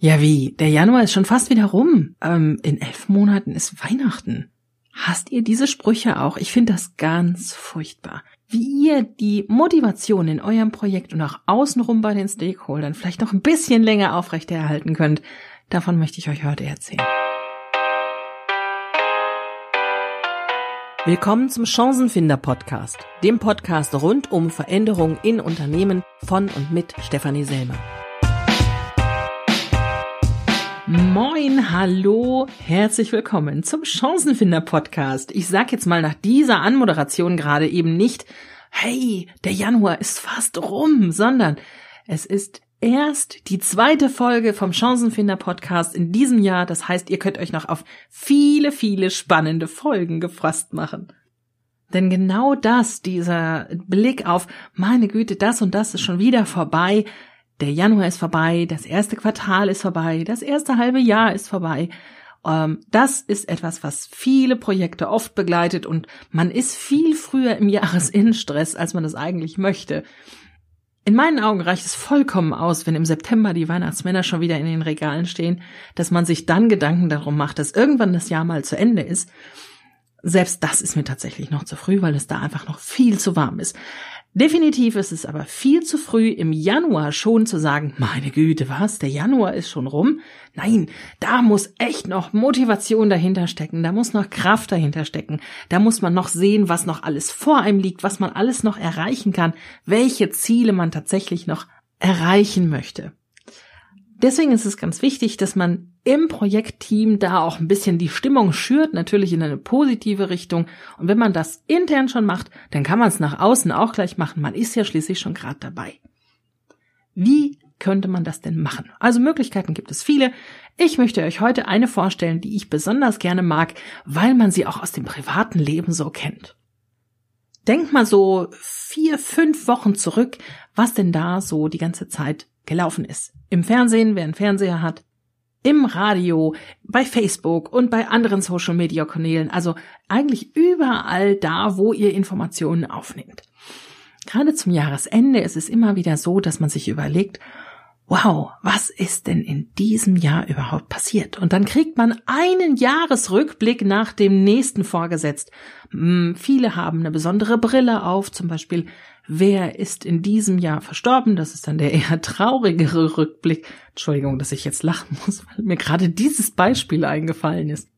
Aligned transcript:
Ja 0.00 0.20
wie, 0.20 0.54
der 0.56 0.68
Januar 0.68 1.02
ist 1.02 1.12
schon 1.12 1.24
fast 1.24 1.50
wieder 1.50 1.64
rum. 1.64 2.14
Ähm, 2.22 2.60
in 2.62 2.80
elf 2.80 3.08
Monaten 3.08 3.50
ist 3.50 3.82
Weihnachten. 3.82 4.50
Hasst 4.92 5.32
ihr 5.32 5.42
diese 5.42 5.66
Sprüche 5.66 6.20
auch? 6.20 6.36
Ich 6.36 6.52
finde 6.52 6.72
das 6.72 6.96
ganz 6.96 7.52
furchtbar. 7.52 8.22
Wie 8.48 8.86
ihr 8.86 9.02
die 9.02 9.44
Motivation 9.48 10.28
in 10.28 10.40
eurem 10.40 10.70
Projekt 10.70 11.12
und 11.12 11.20
auch 11.20 11.40
außenrum 11.46 12.00
bei 12.00 12.14
den 12.14 12.28
Stakeholdern 12.28 12.94
vielleicht 12.94 13.20
noch 13.20 13.32
ein 13.32 13.42
bisschen 13.42 13.82
länger 13.82 14.16
aufrechterhalten 14.16 14.94
könnt, 14.94 15.20
davon 15.68 15.98
möchte 15.98 16.18
ich 16.18 16.28
euch 16.28 16.44
heute 16.44 16.64
erzählen. 16.64 17.02
Willkommen 21.06 21.48
zum 21.48 21.66
Chancenfinder 21.66 22.36
Podcast, 22.36 22.98
dem 23.24 23.40
Podcast 23.40 23.94
rund 23.94 24.30
um 24.30 24.50
Veränderungen 24.50 25.18
in 25.24 25.40
Unternehmen 25.40 26.04
von 26.22 26.48
und 26.48 26.70
mit 26.70 26.94
Stefanie 27.02 27.44
Selmer. 27.44 27.78
Moin, 30.90 31.70
hallo, 31.70 32.46
herzlich 32.64 33.12
willkommen 33.12 33.62
zum 33.62 33.84
Chancenfinder 33.84 34.62
Podcast. 34.62 35.30
Ich 35.32 35.46
sag 35.46 35.70
jetzt 35.70 35.84
mal 35.84 36.00
nach 36.00 36.14
dieser 36.14 36.62
Anmoderation 36.62 37.36
gerade 37.36 37.68
eben 37.68 37.98
nicht, 37.98 38.24
hey, 38.70 39.28
der 39.44 39.52
Januar 39.52 40.00
ist 40.00 40.18
fast 40.18 40.56
rum, 40.56 41.12
sondern 41.12 41.56
es 42.06 42.24
ist 42.24 42.62
erst 42.80 43.50
die 43.50 43.58
zweite 43.58 44.08
Folge 44.08 44.54
vom 44.54 44.72
Chancenfinder 44.72 45.36
Podcast 45.36 45.94
in 45.94 46.10
diesem 46.10 46.38
Jahr. 46.38 46.64
Das 46.64 46.88
heißt, 46.88 47.10
ihr 47.10 47.18
könnt 47.18 47.36
euch 47.36 47.52
noch 47.52 47.66
auf 47.68 47.84
viele, 48.08 48.72
viele 48.72 49.10
spannende 49.10 49.68
Folgen 49.68 50.20
gefasst 50.20 50.72
machen. 50.72 51.12
Denn 51.92 52.08
genau 52.08 52.54
das, 52.54 53.02
dieser 53.02 53.68
Blick 53.86 54.26
auf, 54.26 54.46
meine 54.72 55.08
Güte, 55.08 55.36
das 55.36 55.60
und 55.60 55.74
das 55.74 55.92
ist 55.92 56.00
schon 56.00 56.18
wieder 56.18 56.46
vorbei, 56.46 57.04
der 57.60 57.72
Januar 57.72 58.06
ist 58.06 58.18
vorbei, 58.18 58.66
das 58.68 58.86
erste 58.86 59.16
Quartal 59.16 59.68
ist 59.68 59.82
vorbei, 59.82 60.24
das 60.24 60.42
erste 60.42 60.76
halbe 60.76 60.98
Jahr 60.98 61.32
ist 61.32 61.48
vorbei. 61.48 61.88
Ähm, 62.46 62.80
das 62.90 63.20
ist 63.20 63.48
etwas, 63.48 63.82
was 63.82 64.08
viele 64.10 64.56
Projekte 64.56 65.08
oft 65.08 65.34
begleitet 65.34 65.86
und 65.86 66.06
man 66.30 66.50
ist 66.50 66.76
viel 66.76 67.14
früher 67.14 67.56
im 67.56 67.68
Jahresinnenstress, 67.68 68.76
als 68.76 68.94
man 68.94 69.02
das 69.02 69.14
eigentlich 69.14 69.58
möchte. 69.58 70.04
In 71.04 71.14
meinen 71.14 71.40
Augen 71.40 71.62
reicht 71.62 71.86
es 71.86 71.94
vollkommen 71.94 72.52
aus, 72.52 72.86
wenn 72.86 72.94
im 72.94 73.06
September 73.06 73.54
die 73.54 73.68
Weihnachtsmänner 73.68 74.22
schon 74.22 74.42
wieder 74.42 74.58
in 74.58 74.66
den 74.66 74.82
Regalen 74.82 75.24
stehen, 75.24 75.62
dass 75.94 76.10
man 76.10 76.26
sich 76.26 76.44
dann 76.44 76.68
Gedanken 76.68 77.08
darum 77.08 77.36
macht, 77.36 77.58
dass 77.58 77.72
irgendwann 77.72 78.12
das 78.12 78.28
Jahr 78.28 78.44
mal 78.44 78.62
zu 78.62 78.76
Ende 78.76 79.02
ist. 79.02 79.30
Selbst 80.22 80.62
das 80.62 80.82
ist 80.82 80.96
mir 80.96 81.04
tatsächlich 81.04 81.50
noch 81.50 81.64
zu 81.64 81.76
früh, 81.76 82.02
weil 82.02 82.14
es 82.14 82.26
da 82.26 82.40
einfach 82.40 82.66
noch 82.66 82.78
viel 82.78 83.18
zu 83.18 83.36
warm 83.36 83.58
ist. 83.58 83.74
Definitiv 84.38 84.94
ist 84.94 85.10
es 85.10 85.26
aber 85.26 85.46
viel 85.46 85.82
zu 85.82 85.98
früh 85.98 86.28
im 86.28 86.52
Januar 86.52 87.10
schon 87.10 87.44
zu 87.44 87.58
sagen, 87.58 87.94
meine 87.98 88.30
Güte, 88.30 88.68
was, 88.68 89.00
der 89.00 89.08
Januar 89.08 89.54
ist 89.54 89.68
schon 89.68 89.88
rum? 89.88 90.20
Nein, 90.54 90.86
da 91.18 91.42
muss 91.42 91.74
echt 91.78 92.06
noch 92.06 92.32
Motivation 92.32 93.10
dahinter 93.10 93.48
stecken, 93.48 93.82
da 93.82 93.90
muss 93.90 94.12
noch 94.12 94.30
Kraft 94.30 94.70
dahinter 94.70 95.04
stecken, 95.04 95.40
da 95.70 95.80
muss 95.80 96.02
man 96.02 96.14
noch 96.14 96.28
sehen, 96.28 96.68
was 96.68 96.86
noch 96.86 97.02
alles 97.02 97.32
vor 97.32 97.58
einem 97.58 97.80
liegt, 97.80 98.04
was 98.04 98.20
man 98.20 98.30
alles 98.30 98.62
noch 98.62 98.78
erreichen 98.78 99.32
kann, 99.32 99.54
welche 99.86 100.30
Ziele 100.30 100.72
man 100.72 100.92
tatsächlich 100.92 101.48
noch 101.48 101.66
erreichen 101.98 102.68
möchte. 102.68 103.10
Deswegen 104.22 104.52
ist 104.52 104.66
es 104.66 104.76
ganz 104.76 105.02
wichtig, 105.02 105.36
dass 105.36 105.56
man 105.56 105.87
im 106.04 106.28
Projektteam 106.28 107.18
da 107.18 107.40
auch 107.40 107.60
ein 107.60 107.68
bisschen 107.68 107.98
die 107.98 108.08
Stimmung 108.08 108.52
schürt, 108.52 108.94
natürlich 108.94 109.32
in 109.32 109.42
eine 109.42 109.56
positive 109.56 110.30
Richtung. 110.30 110.66
Und 110.98 111.08
wenn 111.08 111.18
man 111.18 111.32
das 111.32 111.62
intern 111.66 112.08
schon 112.08 112.24
macht, 112.24 112.50
dann 112.70 112.82
kann 112.82 112.98
man 112.98 113.08
es 113.08 113.20
nach 113.20 113.38
außen 113.40 113.72
auch 113.72 113.92
gleich 113.92 114.18
machen. 114.18 114.40
Man 114.40 114.54
ist 114.54 114.74
ja 114.74 114.84
schließlich 114.84 115.18
schon 115.18 115.34
gerade 115.34 115.58
dabei. 115.60 116.00
Wie 117.14 117.58
könnte 117.78 118.08
man 118.08 118.24
das 118.24 118.40
denn 118.40 118.60
machen? 118.60 118.90
Also 119.00 119.20
Möglichkeiten 119.20 119.74
gibt 119.74 119.90
es 119.90 120.02
viele. 120.02 120.32
Ich 120.76 120.98
möchte 120.98 121.22
euch 121.22 121.40
heute 121.40 121.68
eine 121.68 121.88
vorstellen, 121.88 122.40
die 122.40 122.56
ich 122.56 122.70
besonders 122.70 123.18
gerne 123.18 123.42
mag, 123.42 123.74
weil 124.04 124.34
man 124.34 124.50
sie 124.50 124.66
auch 124.66 124.82
aus 124.82 124.92
dem 124.92 125.04
privaten 125.04 125.58
Leben 125.58 125.92
so 125.92 126.10
kennt. 126.10 126.56
Denkt 127.66 127.92
mal 127.92 128.06
so 128.06 128.48
vier, 128.52 129.18
fünf 129.18 129.68
Wochen 129.68 129.94
zurück, 129.94 130.38
was 130.74 130.94
denn 130.94 131.12
da 131.12 131.40
so 131.40 131.68
die 131.68 131.78
ganze 131.78 132.08
Zeit 132.08 132.46
gelaufen 132.64 133.04
ist. 133.04 133.32
Im 133.50 133.64
Fernsehen, 133.64 134.14
wer 134.14 134.24
einen 134.24 134.34
Fernseher 134.34 134.80
hat, 134.80 135.04
im 135.62 135.84
Radio, 135.84 136.54
bei 136.84 137.04
Facebook 137.04 137.72
und 137.72 137.90
bei 137.90 138.08
anderen 138.08 138.42
Social 138.42 138.74
Media 138.74 139.04
Kanälen, 139.04 139.50
also 139.50 139.74
eigentlich 140.08 140.54
überall 140.56 141.36
da, 141.36 141.76
wo 141.76 141.92
ihr 141.92 142.14
Informationen 142.14 142.86
aufnehmt. 142.86 143.42
Gerade 144.26 144.54
zum 144.54 144.72
Jahresende 144.72 145.40
ist 145.40 145.56
es 145.56 145.68
immer 145.68 145.96
wieder 145.96 146.16
so, 146.16 146.40
dass 146.40 146.60
man 146.60 146.68
sich 146.68 146.88
überlegt, 146.88 147.40
wow, 148.08 148.52
was 148.62 148.88
ist 148.88 149.26
denn 149.26 149.42
in 149.42 149.72
diesem 149.74 150.16
Jahr 150.16 150.48
überhaupt 150.48 150.88
passiert? 150.88 151.38
Und 151.38 151.52
dann 151.52 151.66
kriegt 151.66 151.98
man 151.98 152.18
einen 152.26 152.76
Jahresrückblick 152.76 153.84
nach 153.84 154.12
dem 154.12 154.44
nächsten 154.44 154.82
vorgesetzt. 154.82 155.50
Hm, 155.90 156.34
viele 156.36 156.74
haben 156.74 157.00
eine 157.00 157.10
besondere 157.10 157.58
Brille 157.58 158.02
auf, 158.02 158.32
zum 158.32 158.48
Beispiel 158.48 158.86
wer 159.28 159.78
ist 159.78 160.06
in 160.06 160.22
diesem 160.22 160.58
Jahr 160.58 160.80
verstorben. 160.80 161.36
Das 161.36 161.54
ist 161.54 161.68
dann 161.68 161.78
der 161.78 161.92
eher 161.92 162.20
traurigere 162.20 163.16
Rückblick. 163.18 163.66
Entschuldigung, 163.90 164.38
dass 164.38 164.52
ich 164.52 164.64
jetzt 164.64 164.82
lachen 164.82 165.18
muss, 165.26 165.46
weil 165.46 165.64
mir 165.64 165.76
gerade 165.76 166.08
dieses 166.08 166.50
Beispiel 166.50 167.04
eingefallen 167.04 167.68
ist. 167.68 167.88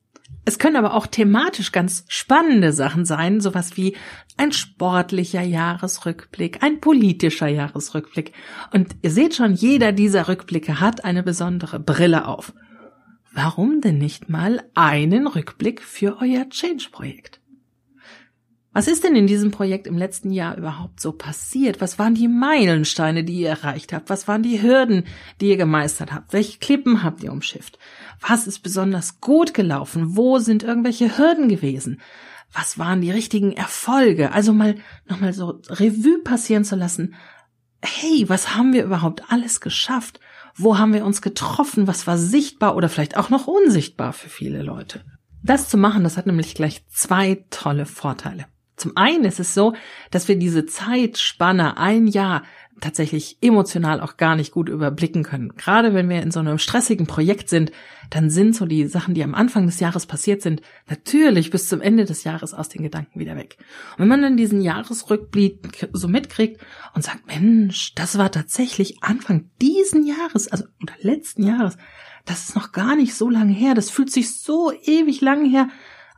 Es 0.45 0.59
können 0.59 0.77
aber 0.77 0.95
auch 0.95 1.07
thematisch 1.07 1.71
ganz 1.71 2.05
spannende 2.09 2.73
Sachen 2.73 3.05
sein, 3.05 3.41
sowas 3.41 3.77
wie 3.77 3.97
ein 4.37 4.53
sportlicher 4.53 5.43
Jahresrückblick, 5.43 6.63
ein 6.63 6.81
politischer 6.81 7.49
Jahresrückblick. 7.49 8.33
Und 8.73 8.97
ihr 9.03 9.11
seht 9.11 9.35
schon, 9.35 9.55
jeder 9.55 9.93
dieser 9.93 10.29
Rückblicke 10.29 10.81
hat 10.81 11.05
eine 11.05 11.23
besondere 11.23 11.79
Brille 11.79 12.27
auf. 12.27 12.53
Warum 13.33 13.81
denn 13.81 13.99
nicht 13.99 14.29
mal 14.29 14.63
einen 14.75 15.27
Rückblick 15.27 15.83
für 15.83 16.19
euer 16.21 16.49
Change-Projekt? 16.49 17.40
Was 18.73 18.87
ist 18.87 19.03
denn 19.03 19.17
in 19.17 19.27
diesem 19.27 19.51
Projekt 19.51 19.89
im 19.89 19.99
letzten 19.99 20.31
Jahr 20.31 20.57
überhaupt 20.57 21.01
so 21.01 21.11
passiert? 21.11 21.81
Was 21.81 21.99
waren 21.99 22.15
die 22.15 22.29
Meilensteine, 22.29 23.25
die 23.25 23.41
ihr 23.41 23.49
erreicht 23.49 23.93
habt? 23.93 24.11
Was 24.11 24.29
waren 24.29 24.45
die 24.45 24.63
Hürden, 24.63 25.07
die 25.41 25.49
ihr 25.49 25.57
gemeistert 25.57 26.13
habt? 26.13 26.33
Welche 26.33 26.59
Klippen 26.61 27.03
habt 27.03 27.25
ihr 27.25 27.33
umschifft? 27.33 27.81
Was 28.21 28.47
ist 28.47 28.61
besonders 28.61 29.21
gut 29.21 29.55
gelaufen? 29.55 30.17
Wo 30.17 30.39
sind 30.39 30.63
irgendwelche 30.63 31.19
Hürden 31.19 31.49
gewesen? 31.49 32.01
Was 32.53 32.79
waren 32.79 33.01
die 33.01 33.11
richtigen 33.11 33.53
Erfolge? 33.53 34.31
Also 34.31 34.53
mal 34.53 34.77
nochmal 35.09 35.33
so 35.33 35.61
Revue 35.69 36.23
passieren 36.23 36.65
zu 36.65 36.77
lassen. 36.77 37.15
Hey, 37.83 38.29
was 38.29 38.55
haben 38.55 38.73
wir 38.73 38.85
überhaupt 38.85 39.33
alles 39.33 39.61
geschafft? 39.61 40.21
Wo 40.55 40.79
haben 40.79 40.93
wir 40.93 41.05
uns 41.05 41.23
getroffen? 41.23 41.89
Was 41.89 42.07
war 42.07 42.19
sichtbar 42.19 42.77
oder 42.77 42.89
vielleicht 42.89 43.17
auch 43.17 43.31
noch 43.31 43.49
unsichtbar 43.49 44.13
für 44.13 44.29
viele 44.29 44.63
Leute? 44.63 45.05
Das 45.43 45.69
zu 45.69 45.77
machen, 45.77 46.05
das 46.05 46.17
hat 46.17 46.27
nämlich 46.27 46.55
gleich 46.55 46.87
zwei 46.89 47.45
tolle 47.51 47.87
Vorteile. 47.87 48.47
Zum 48.81 48.97
einen 48.97 49.25
ist 49.25 49.41
es 49.41 49.55
so, 49.55 49.75
dass 50.11 50.27
wir 50.27 50.37
diese 50.37 50.65
Zeitspanne 50.65 51.77
ein 51.77 52.07
Jahr 52.07 52.43
tatsächlich 52.81 53.37
emotional 53.43 54.01
auch 54.01 54.17
gar 54.17 54.37
nicht 54.37 54.53
gut 54.53 54.71
überblicken 54.71 55.23
können. 55.23 55.55
Gerade 55.57 55.93
wenn 55.93 56.09
wir 56.09 56.23
in 56.23 56.31
so 56.31 56.41
einem 56.41 56.59
stressigen 56.59 57.07
Projekt 57.07 57.51
sind, 57.51 57.73
dann 58.09 58.31
sind 58.31 58.57
so 58.57 58.65
die 58.65 58.87
Sachen, 58.87 59.13
die 59.13 59.23
am 59.23 59.35
Anfang 59.35 59.67
des 59.67 59.81
Jahres 59.81 60.07
passiert 60.07 60.41
sind, 60.41 60.63
natürlich 60.89 61.51
bis 61.51 61.69
zum 61.69 61.83
Ende 61.83 62.07
des 62.07 62.25
Jahres 62.25 62.55
aus 62.55 62.71
den 62.71 62.83
Gedanken 62.83 63.21
wieder 63.21 63.37
weg. 63.37 63.59
Und 63.93 64.01
wenn 64.01 64.09
man 64.09 64.23
dann 64.23 64.37
diesen 64.39 64.63
Jahresrückblick 64.63 65.91
so 65.93 66.09
mitkriegt 66.09 66.61
und 66.95 67.05
sagt, 67.05 67.27
Mensch, 67.27 67.95
das 67.95 68.17
war 68.17 68.33
tatsächlich 68.33 69.03
Anfang 69.03 69.51
diesen 69.61 70.07
Jahres, 70.07 70.49
also 70.49 70.65
oder 70.83 70.95
letzten 71.01 71.43
Jahres, 71.43 71.77
das 72.25 72.49
ist 72.49 72.57
noch 72.57 72.73
gar 72.73 72.97
nicht 72.97 73.15
so 73.15 73.29
lange 73.29 73.53
her, 73.53 73.75
das 73.75 73.91
fühlt 73.91 74.11
sich 74.11 74.39
so 74.41 74.73
ewig 74.73 75.21
lang 75.21 75.45
her 75.45 75.69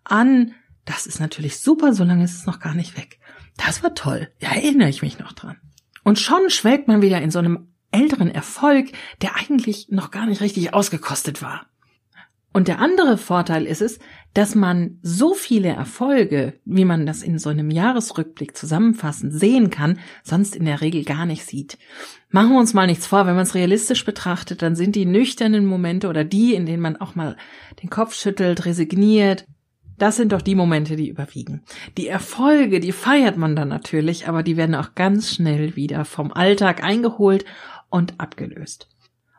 an, 0.05 0.55
das 0.85 1.07
ist 1.07 1.21
natürlich 1.21 1.61
super, 1.61 1.93
solange 1.95 2.25
ist 2.25 2.37
es 2.37 2.47
noch 2.47 2.61
gar 2.61 2.75
nicht 2.75 2.97
weg. 2.97 3.19
Das 3.57 3.83
war 3.83 3.95
toll. 3.95 4.29
Ja, 4.41 4.51
erinnere 4.51 4.89
ich 4.89 5.03
mich 5.03 5.19
noch 5.19 5.33
dran. 5.33 5.57
Und 6.05 6.19
schon 6.19 6.51
schwelgt 6.51 6.89
man 6.89 7.03
wieder 7.03 7.21
in 7.21 7.31
so 7.31 7.39
einem 7.39 7.69
älteren 7.93 8.31
Erfolg, 8.31 8.93
der 9.21 9.37
eigentlich 9.37 9.89
noch 9.91 10.11
gar 10.11 10.27
nicht 10.27 10.41
richtig 10.41 10.75
ausgekostet 10.75 11.43
war. 11.43 11.67
Und 12.55 12.69
der 12.69 12.81
andere 12.81 13.17
Vorteil 13.17 13.67
ist 13.67 13.81
es, 13.81 13.99
dass 14.35 14.55
man 14.55 14.99
so 15.03 15.33
viele 15.33 15.71
Erfolge, 15.71 16.55
wie 16.67 16.85
man 16.85 17.07
das 17.07 17.23
in 17.23 17.39
so 17.39 17.49
einem 17.49 17.71
Jahresrückblick 17.71 18.57
zusammenfassend 18.57 19.33
sehen 19.33 19.71
kann, 19.71 19.99
sonst 20.23 20.55
in 20.55 20.67
der 20.67 20.83
Regel 20.83 21.05
gar 21.05 21.25
nicht 21.25 21.47
sieht. 21.47 21.79
Machen 22.29 22.51
wir 22.51 22.59
uns 22.59 22.75
mal 22.75 22.87
nichts 22.87 23.07
vor, 23.07 23.27
wenn 23.27 23.35
man 23.35 23.45
es 23.45 23.55
realistisch 23.55 24.05
betrachtet, 24.05 24.61
dann 24.61 24.77
sind 24.77 24.97
die 24.97 25.07
nüchternen 25.07 25.65
Momente 25.65 26.09
oder 26.09 26.25
die, 26.25 26.55
in 26.55 26.67
denen 26.67 26.83
man 26.83 26.97
auch 26.97 27.15
mal 27.15 27.37
den 27.83 27.89
Kopf 27.89 28.15
schüttelt, 28.15 28.67
resigniert, 28.67 29.47
das 29.99 30.17
sind 30.17 30.33
doch 30.33 30.43
die 30.43 30.55
Momente, 30.55 30.97
die 30.97 31.09
überwiegen. 31.09 31.63
Die 31.97 32.09
Erfolge, 32.09 32.81
die 32.81 32.93
feiert 32.93 33.37
man 33.37 33.57
dann 33.57 33.69
natürlich, 33.69 34.29
aber 34.29 34.43
die 34.43 34.57
werden 34.57 34.75
auch 34.75 34.95
ganz 34.95 35.35
schnell 35.35 35.77
wieder 35.77 36.05
vom 36.05 36.33
Alltag 36.33 36.83
eingeholt 36.83 37.45
und 37.91 38.19
abgelöst. 38.19 38.89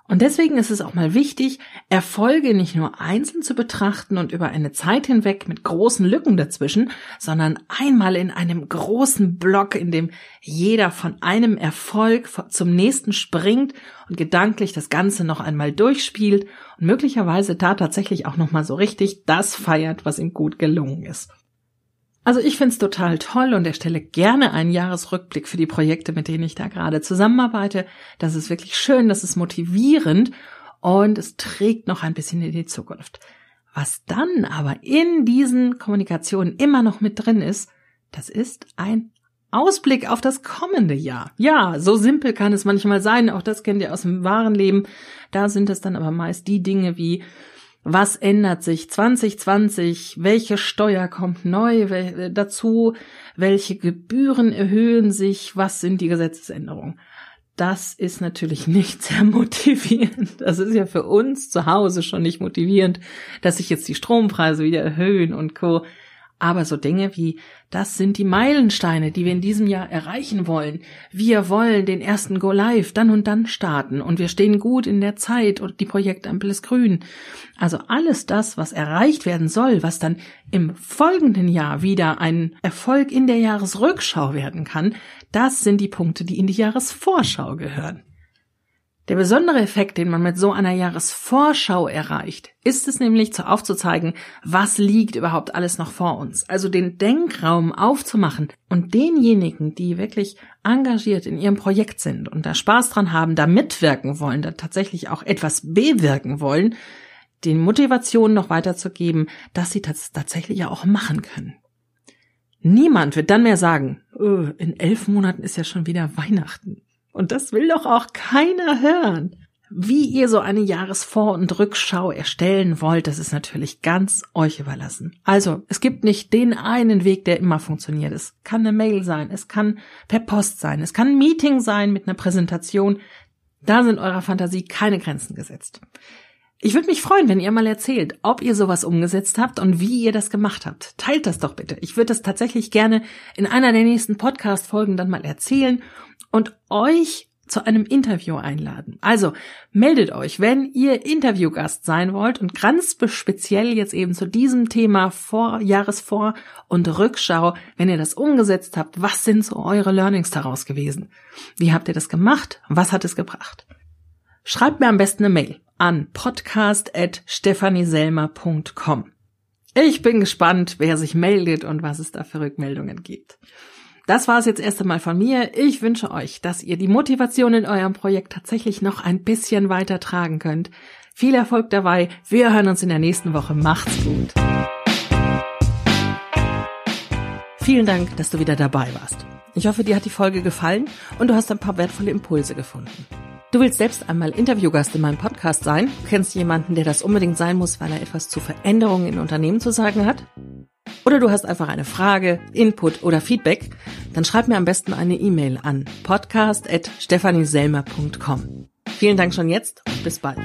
Und 0.10 0.22
deswegen 0.22 0.58
ist 0.58 0.70
es 0.70 0.82
auch 0.82 0.94
mal 0.94 1.14
wichtig, 1.14 1.60
Erfolge 1.88 2.54
nicht 2.54 2.76
nur 2.76 3.00
einzeln 3.00 3.42
zu 3.42 3.56
betrachten 3.56 4.18
und 4.18 4.34
über 4.34 4.50
eine 4.50 4.74
Zeit 4.74 5.08
hinweg 5.08 5.48
mit 5.48 5.64
großen 5.64 6.06
Lücken 6.06 6.36
dazwischen, 6.36 6.92
sondern 7.20 7.60
einmal 7.70 8.18
in 8.18 8.30
einem 8.30 8.68
großen 8.68 9.38
Block, 9.38 9.76
in 9.76 9.92
dem 9.92 10.12
jeder 10.42 10.92
von 10.92 11.22
einem 11.22 11.58
Erfolg 11.58 12.30
zum 12.50 12.76
nächsten 12.76 13.14
springt 13.14 13.74
und 14.10 14.18
gedanklich 14.18 14.74
das 14.74 14.90
Ganze 14.90 15.24
noch 15.24 15.40
einmal 15.40 15.72
durchspielt 15.72 16.48
und 16.80 16.86
möglicherweise 16.86 17.56
da 17.56 17.74
tatsächlich 17.74 18.26
auch 18.26 18.36
nochmal 18.36 18.66
so 18.66 18.76
richtig 18.76 19.24
das 19.26 19.56
feiert, 19.56 20.04
was 20.04 20.20
ihm 20.20 20.34
gut 20.34 20.60
gelungen 20.60 21.04
ist. 21.04 21.32
Also 22.24 22.40
ich 22.40 22.58
find's 22.58 22.78
total 22.78 23.18
toll 23.18 23.54
und 23.54 23.68
erstelle 23.68 24.00
gerne 24.00 24.54
einen 24.54 24.72
Jahresrückblick 24.72 25.48
für 25.48 25.58
die 25.58 25.66
Projekte, 25.66 26.14
mit 26.14 26.28
denen 26.28 26.44
ich 26.44 26.56
da 26.56 26.68
gerade 26.68 27.02
zusammenarbeite. 27.02 27.86
Das 28.18 28.36
ist 28.36 28.50
wirklich 28.50 28.78
schön, 28.78 29.10
das 29.10 29.24
ist 29.24 29.36
motivierend 29.36 30.32
und 30.80 31.18
es 31.18 31.36
trägt 31.36 31.88
noch 31.88 32.04
ein 32.04 32.14
bisschen 32.14 32.42
in 32.42 32.54
die 32.54 32.66
Zukunft. 32.66 33.20
Was 33.74 34.06
dann 34.06 34.46
aber 34.46 34.78
in 34.84 35.26
diesen 35.26 35.80
Kommunikationen 35.80 36.58
immer 36.58 36.84
noch 36.84 37.02
mit 37.02 37.26
drin 37.26 37.42
ist, 37.42 37.70
das 38.12 38.30
ist 38.30 38.68
ein 38.78 39.12
Ausblick 39.52 40.10
auf 40.10 40.22
das 40.22 40.44
kommende 40.44 40.94
Jahr. 40.94 41.32
Ja, 41.38 41.80
so 41.80 41.96
simpel 41.96 42.34
kann 42.34 42.54
es 42.54 42.66
manchmal 42.66 43.02
sein. 43.02 43.30
Auch 43.30 43.42
das 43.42 43.64
kennt 43.64 43.82
ihr 43.82 43.94
aus 43.94 44.02
dem 44.02 44.24
wahren 44.24 44.56
Leben. 44.56 44.84
Da 45.32 45.50
sind 45.50 45.70
es 45.70 45.82
dann 45.82 45.96
aber 45.96 46.12
meist 46.12 46.48
die 46.48 46.64
Dinge 46.64 46.98
wie 46.98 47.24
was 47.84 48.16
ändert 48.16 48.64
sich 48.64 48.90
2020? 48.90 50.16
Welche 50.20 50.58
Steuer 50.58 51.08
kommt 51.08 51.44
neu 51.44 51.88
dazu? 52.32 52.94
Welche 53.36 53.76
Gebühren 53.76 54.54
erhöhen 54.54 55.12
sich? 55.12 55.58
Was 55.58 55.82
sind 55.82 56.00
die 56.00 56.08
Gesetzesänderungen? 56.08 57.00
Das 57.56 57.94
ist 57.94 58.22
natürlich 58.22 58.68
nicht 58.68 59.04
sehr 59.04 59.24
motivierend. 59.24 60.40
Das 60.40 60.60
ist 60.60 60.74
ja 60.74 60.86
für 60.86 61.04
uns 61.04 61.50
zu 61.50 61.66
Hause 61.66 62.04
schon 62.04 62.22
nicht 62.22 62.40
motivierend, 62.40 63.00
dass 63.42 63.58
sich 63.58 63.70
jetzt 63.70 63.88
die 63.88 63.96
Strompreise 63.96 64.64
wieder 64.64 64.82
erhöhen 64.82 65.34
und 65.34 65.54
Co. 65.54 65.86
Aber 66.44 66.66
so 66.66 66.76
Dinge 66.76 67.16
wie, 67.16 67.40
das 67.70 67.96
sind 67.96 68.18
die 68.18 68.26
Meilensteine, 68.26 69.14
die 69.14 69.24
wir 69.24 69.32
in 69.32 69.40
diesem 69.40 69.66
Jahr 69.66 69.90
erreichen 69.90 70.46
wollen. 70.46 70.82
Wir 71.10 71.48
wollen 71.48 71.86
den 71.86 72.02
ersten 72.02 72.38
Go 72.38 72.52
Live 72.52 72.92
dann 72.92 73.12
und 73.12 73.28
dann 73.28 73.48
starten 73.48 74.02
und 74.02 74.20
wir 74.20 74.28
stehen 74.28 74.60
gut 74.60 74.86
in 74.86 75.00
der 75.00 75.16
Zeit 75.16 75.62
und 75.62 75.80
die 75.80 75.86
Projektampel 75.86 76.50
ist 76.50 76.62
grün. 76.62 77.00
Also 77.58 77.78
alles 77.88 78.26
das, 78.26 78.58
was 78.58 78.74
erreicht 78.74 79.26
werden 79.26 79.48
soll, 79.48 79.84
was 79.84 80.00
dann 80.00 80.18
im 80.52 80.76
folgenden 80.76 81.48
Jahr 81.48 81.82
wieder 81.82 82.20
ein 82.20 82.58
Erfolg 82.62 83.14
in 83.14 83.26
der 83.26 83.38
Jahresrückschau 83.38 84.34
werden 84.34 84.66
kann, 84.66 84.96
das 85.32 85.62
sind 85.62 85.80
die 85.80 85.88
Punkte, 85.88 86.26
die 86.26 86.38
in 86.40 86.48
die 86.48 86.52
Jahresvorschau 86.52 87.56
gehören. 87.56 88.04
Der 89.10 89.18
besondere 89.18 89.60
Effekt, 89.60 89.98
den 89.98 90.10
man 90.10 90.24
mit 90.24 90.38
so 90.38 90.54
einer 90.54 90.72
Jahresvorschau 90.72 91.90
erreicht, 91.90 92.52
ist 92.64 92.88
es 92.88 93.02
nämlich 93.02 93.34
zu 93.34 93.46
aufzuzeigen, 93.46 94.14
was 94.46 94.78
liegt 94.78 95.18
überhaupt 95.18 95.56
alles 95.56 95.78
noch 95.78 95.92
vor 95.92 96.18
uns. 96.18 96.48
Also 96.48 96.70
den 96.70 96.98
Denkraum 96.98 97.74
aufzumachen 97.74 98.48
und 98.70 98.94
denjenigen, 98.94 99.76
die 99.76 99.98
wirklich 99.98 100.38
engagiert 100.64 101.26
in 101.26 101.38
ihrem 101.38 101.56
Projekt 101.56 102.00
sind 102.00 102.30
und 102.30 102.46
da 102.46 102.54
Spaß 102.54 102.92
dran 102.92 103.12
haben, 103.12 103.36
da 103.36 103.46
mitwirken 103.46 104.22
wollen, 104.22 104.42
da 104.42 104.52
tatsächlich 104.52 105.10
auch 105.10 105.24
etwas 105.24 105.74
bewirken 105.74 106.40
wollen, 106.40 106.76
den 107.44 107.60
Motivation 107.60 108.34
noch 108.34 108.50
weiterzugeben, 108.50 109.28
dass 109.54 109.72
sie 109.72 109.82
das 109.82 110.14
tatsächlich 110.14 110.60
ja 110.60 110.70
auch 110.70 110.86
machen 110.86 111.22
können. 111.22 111.56
Niemand 112.62 113.18
wird 113.18 113.30
dann 113.30 113.44
mehr 113.44 113.58
sagen, 113.58 114.02
oh, 114.18 114.48
in 114.58 114.80
elf 114.80 115.10
Monaten 115.10 115.44
ist 115.44 115.58
ja 115.58 115.66
schon 115.66 115.86
wieder 115.86 116.16
Weihnachten. 116.16 116.82
Und 117.14 117.32
das 117.32 117.54
will 117.54 117.70
doch 117.70 117.86
auch 117.86 118.08
keiner 118.12 118.82
hören. 118.82 119.38
Wie 119.76 120.06
ihr 120.06 120.28
so 120.28 120.40
eine 120.40 120.60
Jahresvor- 120.60 121.34
und 121.34 121.58
Rückschau 121.58 122.12
erstellen 122.12 122.80
wollt, 122.82 123.08
das 123.08 123.18
ist 123.18 123.32
natürlich 123.32 123.82
ganz 123.82 124.24
euch 124.36 124.60
überlassen. 124.60 125.16
Also, 125.24 125.64
es 125.68 125.80
gibt 125.80 126.04
nicht 126.04 126.32
den 126.34 126.54
einen 126.54 127.04
Weg, 127.06 127.26
der 127.26 127.40
immer 127.40 127.60
funktioniert. 127.60 128.12
Es 128.12 128.36
kann 128.44 128.62
eine 128.62 128.72
Mail 128.72 129.04
sein, 129.04 129.32
es 129.32 129.48
kann 129.48 129.80
per 130.08 130.20
Post 130.20 130.60
sein, 130.60 130.82
es 130.82 130.94
kann 130.94 131.08
ein 131.08 131.18
Meeting 131.18 131.60
sein 131.60 131.92
mit 131.92 132.08
einer 132.08 132.14
Präsentation. 132.14 133.00
Da 133.62 133.84
sind 133.84 133.98
eurer 133.98 134.22
Fantasie 134.22 134.64
keine 134.64 135.00
Grenzen 135.00 135.36
gesetzt. 135.36 135.82
Ich 136.66 136.76
würde 136.76 136.88
mich 136.88 137.02
freuen, 137.02 137.28
wenn 137.28 137.40
ihr 137.40 137.52
mal 137.52 137.68
erzählt, 137.68 138.18
ob 138.22 138.42
ihr 138.42 138.56
sowas 138.56 138.84
umgesetzt 138.84 139.38
habt 139.38 139.60
und 139.60 139.80
wie 139.80 140.04
ihr 140.04 140.12
das 140.12 140.30
gemacht 140.30 140.66
habt. 140.66 140.98
Teilt 140.98 141.26
das 141.26 141.40
doch 141.40 141.56
bitte. 141.56 141.78
Ich 141.82 141.98
würde 141.98 142.06
das 142.08 142.22
tatsächlich 142.22 142.72
gerne 142.72 143.02
in 143.36 143.48
einer 143.48 143.74
der 143.74 143.84
nächsten 143.84 144.18
Podcast-Folgen 144.18 144.96
dann 144.96 145.10
mal 145.10 145.26
erzählen 145.26 145.82
und 146.34 146.58
euch 146.70 147.30
zu 147.48 147.66
einem 147.66 147.86
Interview 147.86 148.36
einladen. 148.38 148.98
Also 149.02 149.34
meldet 149.72 150.12
euch, 150.12 150.40
wenn 150.40 150.72
ihr 150.74 151.06
Interviewgast 151.06 151.86
sein 151.86 152.14
wollt 152.14 152.42
und 152.42 152.60
ganz 152.60 152.98
speziell 153.06 153.78
jetzt 153.78 153.94
eben 153.94 154.16
zu 154.16 154.26
diesem 154.26 154.70
Thema 154.70 155.12
Vor 155.12 155.60
Jahresvor- 155.60 156.34
und 156.68 156.98
Rückschau, 156.98 157.54
wenn 157.78 157.90
ihr 157.90 157.98
das 157.98 158.16
umgesetzt 158.16 158.78
habt, 158.78 159.00
was 159.02 159.24
sind 159.24 159.46
so 159.46 159.58
eure 159.58 159.92
Learnings 159.92 160.32
daraus 160.32 160.66
gewesen? 160.66 161.12
Wie 161.58 161.72
habt 161.72 161.88
ihr 161.88 161.94
das 161.94 162.10
gemacht? 162.10 162.60
Was 162.70 162.92
hat 162.92 163.06
es 163.06 163.16
gebracht? 163.16 163.68
Schreibt 164.44 164.80
mir 164.80 164.88
am 164.88 164.98
besten 164.98 165.26
eine 165.26 165.34
Mail 165.34 165.60
an 165.78 166.08
podcast.stephanieselmer.com. 166.14 169.12
Ich 169.76 170.02
bin 170.02 170.20
gespannt, 170.20 170.78
wer 170.80 170.98
sich 170.98 171.14
meldet 171.14 171.64
und 171.64 171.84
was 171.84 172.00
es 172.00 172.12
da 172.12 172.24
für 172.24 172.40
Rückmeldungen 172.40 173.04
gibt. 173.04 173.38
Das 174.06 174.28
war 174.28 174.38
es 174.38 174.46
jetzt 174.46 174.60
erst 174.60 174.82
einmal 174.82 175.00
von 175.00 175.18
mir. 175.18 175.58
Ich 175.58 175.82
wünsche 175.82 176.12
euch, 176.12 176.42
dass 176.42 176.62
ihr 176.62 176.76
die 176.76 176.90
Motivation 176.90 177.54
in 177.54 177.66
eurem 177.66 177.94
Projekt 177.94 178.34
tatsächlich 178.34 178.82
noch 178.82 179.02
ein 179.02 179.24
bisschen 179.24 179.70
weiter 179.70 180.02
tragen 180.02 180.40
könnt. 180.40 180.72
Viel 181.16 181.34
Erfolg 181.36 181.70
dabei. 181.70 182.10
Wir 182.28 182.54
hören 182.54 182.68
uns 182.68 182.84
in 182.84 182.90
der 182.90 183.00
nächsten 183.00 183.34
Woche. 183.34 183.56
Macht's 183.56 184.04
gut. 184.04 184.34
Vielen 187.62 187.86
Dank, 187.86 188.18
dass 188.18 188.30
du 188.30 188.40
wieder 188.40 188.58
dabei 188.58 188.90
warst. 188.94 189.26
Ich 189.56 189.68
hoffe, 189.68 189.86
dir 189.86 189.96
hat 189.96 190.04
die 190.04 190.10
Folge 190.10 190.42
gefallen 190.42 190.90
und 191.18 191.30
du 191.30 191.36
hast 191.36 191.50
ein 191.50 191.60
paar 191.60 191.78
wertvolle 191.78 192.12
Impulse 192.12 192.56
gefunden. 192.56 193.06
Du 193.52 193.62
willst 193.62 193.78
selbst 193.78 194.10
einmal 194.10 194.32
Interviewgast 194.32 194.96
in 194.96 195.02
meinem 195.02 195.18
Podcast 195.18 195.64
sein? 195.64 195.86
Du 195.86 196.10
kennst 196.10 196.36
jemanden, 196.36 196.76
der 196.76 196.84
das 196.84 197.04
unbedingt 197.04 197.38
sein 197.38 197.56
muss, 197.56 197.80
weil 197.80 197.94
er 197.94 198.02
etwas 198.02 198.28
zu 198.28 198.42
Veränderungen 198.42 199.08
in 199.08 199.20
Unternehmen 199.20 199.62
zu 199.62 199.72
sagen 199.72 200.06
hat? 200.06 200.26
Oder 201.06 201.20
du 201.20 201.30
hast 201.30 201.46
einfach 201.46 201.68
eine 201.68 201.86
Frage, 201.86 202.40
Input 202.54 203.04
oder 203.04 203.22
Feedback? 203.22 203.70
Dann 204.14 204.26
schreib 204.26 204.48
mir 204.48 204.58
am 204.58 204.66
besten 204.66 204.94
eine 204.94 205.14
E-Mail 205.16 205.60
an 205.62 205.86
podcast.stephanieselmer.com. 206.04 208.70
Vielen 208.88 209.18
Dank 209.18 209.34
schon 209.34 209.50
jetzt 209.50 209.82
und 209.88 210.04
bis 210.04 210.20
bald. 210.20 210.38